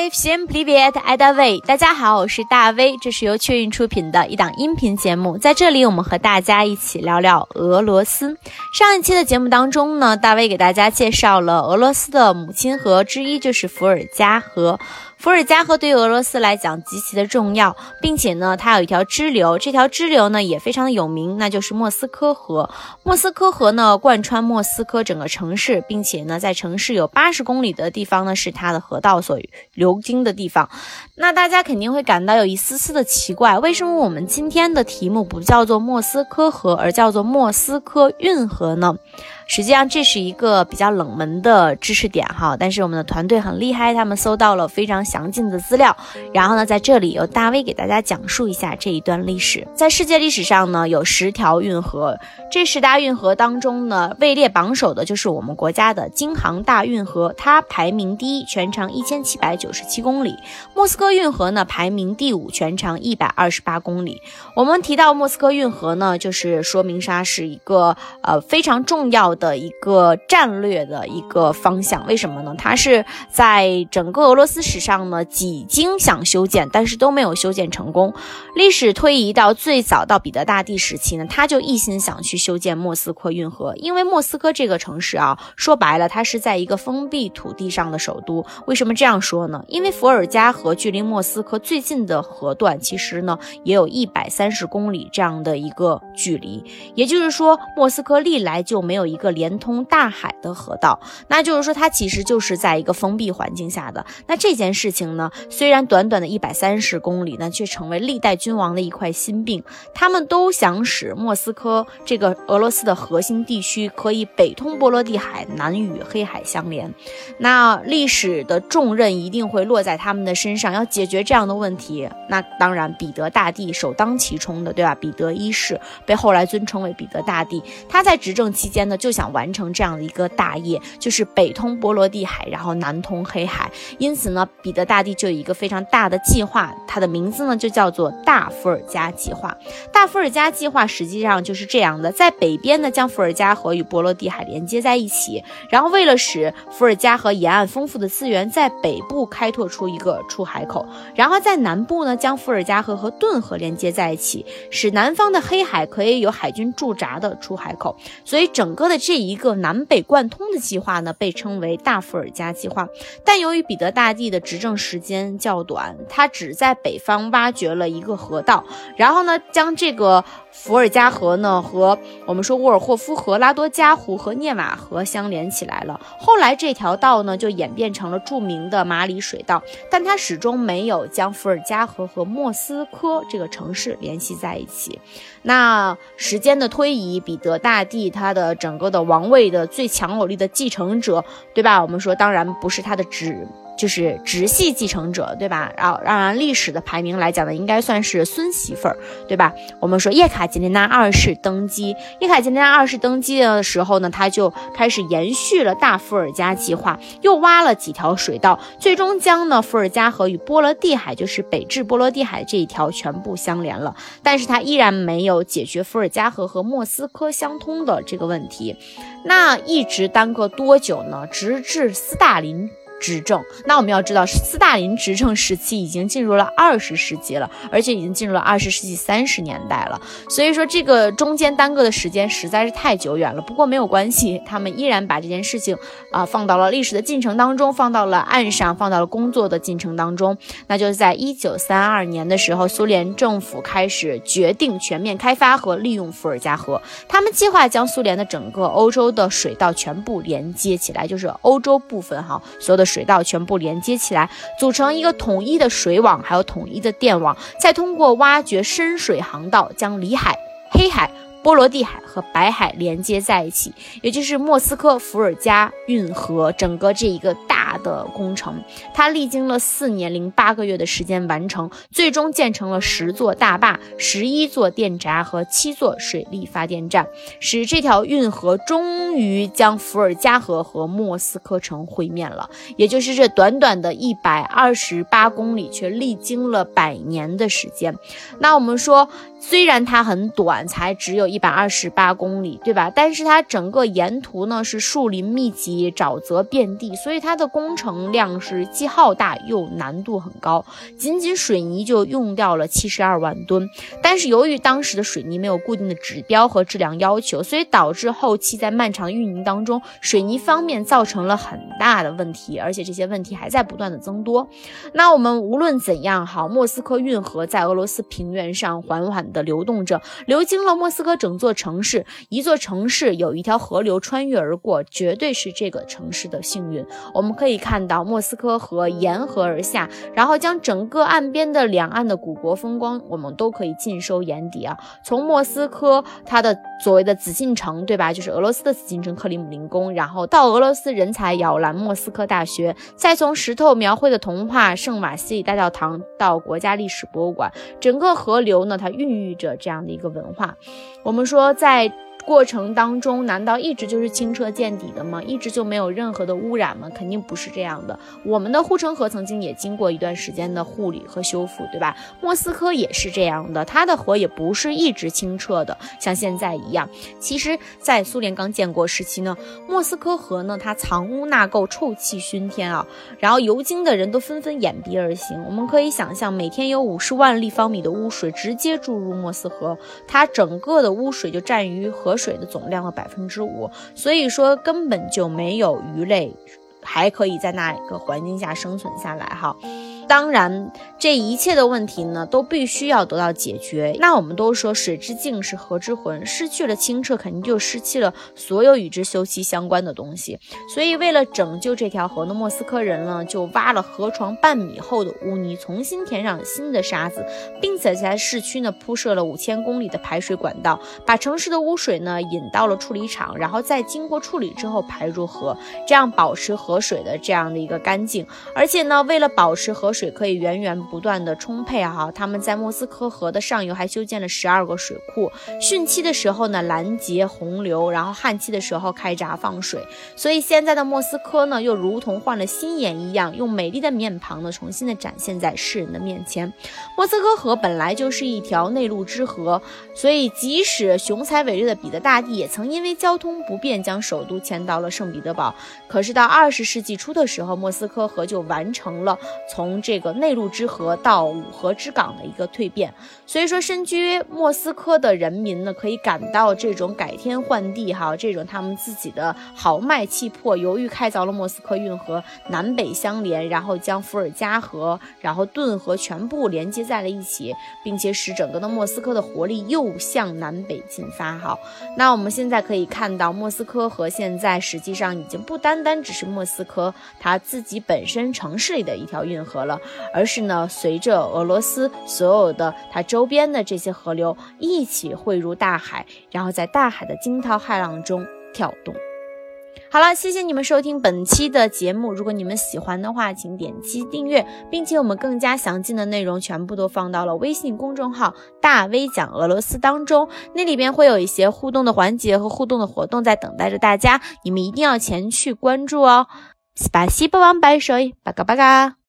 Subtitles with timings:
[0.00, 8.38] Hi, всем привет, I d a v 大家好，我是大 V，这是由雀运出品的一档音频节目，在这里我们和大家一起聊聊俄罗斯。
[8.72, 14.80] 上一期的节目当中呢，大 V 给大家介绍了俄罗斯的母亲河之一，就是伏尔加河。
[15.21, 22.67] 伏尔加河对于俄罗斯来讲极其的重要，并且呢，它有一条支流，这条支流呢也非常的有名，那就是莫斯科河。
[23.03, 29.37] 莫斯科河呢贯穿莫斯科整个城市，并且呢，在城市有八十公里的地方呢是它的河道所
[29.75, 30.67] 流经的地方。
[31.13, 38.95] 那大家肯定会感到有一丝丝的奇怪，为什么我们今天的题目不叫做莫斯科河，而叫做莫斯科运河呢？
[39.47, 45.95] 实际上这是一个比较冷门的知识点哈，但是我们的团队很厉害，他们搜到了非常详尽的资料，
[46.33, 49.67] 然后呢，在这里由大威给大家讲述一下这一段历史。
[49.75, 52.17] 在世界历史上呢，有十条运河，
[52.51, 60.37] 这十大运河当中呢，位列榜首的就是我们国家的京杭大运河，它排名第一，全长一千七百九十七公里。
[60.73, 64.21] 莫斯科运河呢排名第五，全长一百二十八公里。
[64.55, 69.30] 我们提到莫斯科运河呢，就是说明它是一个呃非常重要。
[69.35, 72.55] 的一个战略的一个方向，为什么呢？
[72.57, 78.13] 它是在整个俄罗斯史上呢，几经想修建，但是都没有修建成功。
[78.55, 88.45] 历史推移到最早到彼得大帝时期呢，他就一心想去修建莫斯科运河，因为莫斯科这个城市啊，说白了，它是在一个封闭土地上的首都。
[88.65, 89.63] 为什么这样说呢？
[89.67, 96.63] 因为伏尔加河距离莫斯科最近的河段，其实呢，也有一百三十公里这样的一个距离，
[96.95, 99.31] 也就是说，莫斯科历来就没有一个。
[99.31, 104.05] 连通大海的河道，那就是说它其实就是在一个封闭环境下的。
[104.27, 109.63] 那这件事情呢，虽然短短的一百三十公里呢，却成为历代君王的一块心病。
[109.93, 116.93] 他们都想使莫斯科这个俄罗斯的核心地区可以北通波罗的海，南与黑海相连。
[117.39, 122.09] 那历史的重任一定会落在他们的身上，要解决这样的问题。
[122.27, 124.93] 那当然，彼得大帝首当其冲的，对吧？
[124.95, 129.21] 彼得一世被后来尊称为彼得大帝，他在执政期间呢，就想。
[129.21, 133.69] 想完成这样的一个大业，就是北通波罗的海，然后南通黑海。
[133.99, 139.55] 因此呢，彼得大帝就有一个非常大的计划，它的名字呢就叫做大伏尔加计划。
[139.93, 150.83] 大伏尔加计划实际上就是这样的：在北边呢，将伏尔加河与波罗的海连接在一起，然后为了使伏尔加河沿岸丰富的资源在北部开拓出一个出海口，
[151.13, 157.95] 然后在南部呢，将伏尔加河和顿河连接在一起，使南方的黑海可以有海军驻扎的出海口。
[158.25, 159.21] 所以整个的这。
[159.21, 162.89] 一个南北贯通的计划呢，被称为大伏尔加计划。
[163.23, 168.65] 但由于彼得大帝的执政时间较短，他只在北方挖掘了一个河道，
[168.97, 170.25] 然后呢，将这个。
[170.53, 175.99] 伏尔加河呢，和我们说沃尔霍夫河、拉多加湖和涅瓦河相连起来了。
[176.19, 184.99] 后来这条道呢，就演变成了著名的马里水道，但它始终没有将伏尔加河和莫斯科这个城市联系在一起。
[185.43, 191.81] 那时间的推移，彼得大帝他的整个的王位的最强有力的继承者，对吧？
[191.81, 193.47] 我们说，当然不是他的侄。
[193.81, 195.73] 就是直系继承者，对吧？
[195.75, 198.95] 然后按历史的排名来讲呢，应该算是孙媳妇儿，
[199.27, 199.51] 对吧？
[199.79, 213.95] 我们说叶卡捷琳娜二世登基，叶卡捷琳娜二世登基的时候呢，他就开始延续了大伏尔加计划，又挖了几条水道，最终将呢伏尔加河与波罗的海，就是北至波罗的海这一条全部相连了。
[214.21, 218.75] 但是他依然没有解决伏尔加河和莫斯科相通的这个问题，
[219.25, 221.25] 那一直耽搁多久呢？
[221.25, 222.69] 直至斯大林。
[223.01, 229.99] 执政，那我们要知道，斯大林执政时期已经进入了二十世纪了，而且已经进入了二十世纪三十年代了。
[230.29, 233.41] 所以说，这个中间耽搁的时间实在是太久远了。
[233.41, 235.75] 不过没有关系，他们依然把这件事情
[236.11, 240.37] 啊放到了历史的进程当中，放到了岸上，放到了工作的进程当中。
[240.67, 246.79] 那就是在一九三二年的时候，苏联政府开始决定全面开发和利用伏尔加河。
[247.09, 252.85] 他们计划将苏联的整个欧洲的水道全部连接起来，就是欧洲部分哈，所有的。
[252.91, 254.29] 水道全部连接起来，
[254.59, 260.37] 组成一个统一的水网，还有统一的电网，再通过挖掘深水航道，将里海、
[260.71, 261.09] 黑海。
[261.43, 263.73] 波罗的海和白海连接在一起，
[264.03, 267.35] 也就是莫斯科伏尔加运河整个这一个
[267.77, 268.63] 的工程，
[268.93, 277.07] 它历经了四年零八个月的时间完成，最终建成了十座大坝、十一座电闸和七座水力发电站，
[277.39, 282.49] 使这条运河终于将伏尔加河和莫斯科城会面了。
[282.77, 287.95] 也就是这短短的一百二十八公里，却历经了百年的时间。
[288.39, 289.09] 那我们说，
[289.41, 291.31] 虽然它很短，才只有。
[291.31, 292.91] 一百二十八公里，对吧？
[292.93, 300.65] 但是它整个沿途呢是树林密集，沼泽遍地，所以它的工程量是既浩大又难度很高，
[300.97, 303.69] 仅仅水泥就用掉了七十二万吨。
[304.03, 314.49] 但是由于当时的水泥没有固定的指标和质量要求，所以导致后期在漫长的运营当中，水泥方面造成了很大的问题，而且这些问题还在不断的增多。
[314.91, 322.05] 那我们无论怎样好，莫斯科运河在俄罗斯平原上缓缓的流动着，流经了莫斯科整座城市。
[322.29, 326.85] 一座城市有一条河流穿越而过，绝对是这个城市的幸运。
[327.13, 334.77] 我们可以看到莫斯科河沿河而下，然后将整个岸边的两岸的古国风光，我们都可以尽收眼底啊。
[335.03, 338.11] 从莫斯科它的所谓的紫禁城，对吧？
[338.13, 350.57] 就是俄罗斯的紫禁城克里姆林宫，然后到俄罗斯人才摇篮莫斯科大学，再从石头描绘的童话圣瓦西里大教堂到国家历史博物馆，整个河流呢，它孕育着这样的一个文化。
[351.03, 351.91] 我们说在。
[352.25, 355.21] 过程当中，难道一直就是清澈见底的吗？
[355.23, 356.87] 一直就没有任何的污染吗？
[356.93, 357.97] 肯定不是这样的。
[358.23, 361.95] 我们的护城河曾经也经过一段时间的护理和修复，对吧？
[362.21, 366.87] 莫斯科也是这样的，它的河也不是一直清澈的，像现在一样。
[367.19, 369.35] 其实，在苏联刚建国时期呢，
[369.67, 372.85] 莫斯科河呢，它藏污纳垢，臭气熏天啊，
[373.17, 375.43] 然后游经的人都纷纷掩鼻而行。
[375.45, 379.77] 我们可以想象，每天有五十万立方米的污水直接注入莫斯科，
[380.07, 382.10] 它整个的污水就占于河。
[382.11, 386.35] 河水的总量的百分之五，所以说根本就没有鱼类
[386.81, 389.55] 还可以在那个环境下生存下来哈。
[390.11, 393.95] 当然，这一切的问题呢，都必须要得到解决。
[393.97, 400.37] 那我们都说水之净是河之魂，失去了清澈，肯定就失去了所有与之休戚相关的东西。
[400.75, 407.25] 所以，为了拯救这条河呢，莫斯科人呢就挖了河床半米厚的污泥，重新填上新的沙子，
[407.61, 415.55] 并且在市区呢铺设了五千公里的排水管道，把城市的污水呢引到了处理厂，然后再经过处理之后排入河，
[415.87, 418.27] 这样保持河水的这样的一个干净。
[418.53, 420.00] 而且呢，为了保持河水。
[420.01, 425.31] 水可以源源不断的充沛哈，他们在莫斯科河的上游还修建了十二个水库，
[425.61, 429.79] 汛期的时候呢拦截洪流，然后旱期的时候开闸放水，
[430.15, 436.51] 所以现在的莫斯科呢又如同换了新颜一样，用美丽的面庞呢重新的展现在世人的面前。
[436.97, 439.61] 莫斯科河本来就是一条内陆之河，
[439.93, 445.53] 所以即使雄才伟略的彼得大帝也曾因为交通不便将首都迁到了圣彼得堡，
[445.87, 449.15] 可是到二十世纪初的时候，莫斯科河就完成了
[449.53, 449.90] 从这。
[449.91, 452.93] 这个内陆之河到五河之港的一个蜕变，
[453.27, 460.55] 所以说身居莫斯科的人民呢，可以感到这种改天换地哈，这种他们自己的豪迈气魄。
[460.55, 467.53] 由于开凿了莫斯科运河，南北相连，然后将伏尔加河、然后顿河全部连接在了一起，
[467.83, 471.59] 并且使整个的莫斯科的活力又向南北进发哈。
[471.97, 479.70] 那我们现在可以看到，莫斯科河现在实际上已经不单单只是莫斯科它自己本身城市里的一条运河了。
[480.13, 488.93] 而是呢，随着俄罗斯所有的它周边的这些河流一起汇入大海，然后在大海的惊涛骇浪中跳动。
[489.89, 492.13] 好了，谢谢你们收听本期的节目。
[492.13, 506.27] 如果你们喜欢的话，请点击订阅，并且我们更加详尽的内容全部都放到了微信公众号“大 V 讲俄罗斯”当中，那里边会有一些互动的环节和互动的活动在等待着大家，你们一定要前去关注哦。
[506.73, 509.00] 斯巴西巴王白水，巴嘎巴嘎。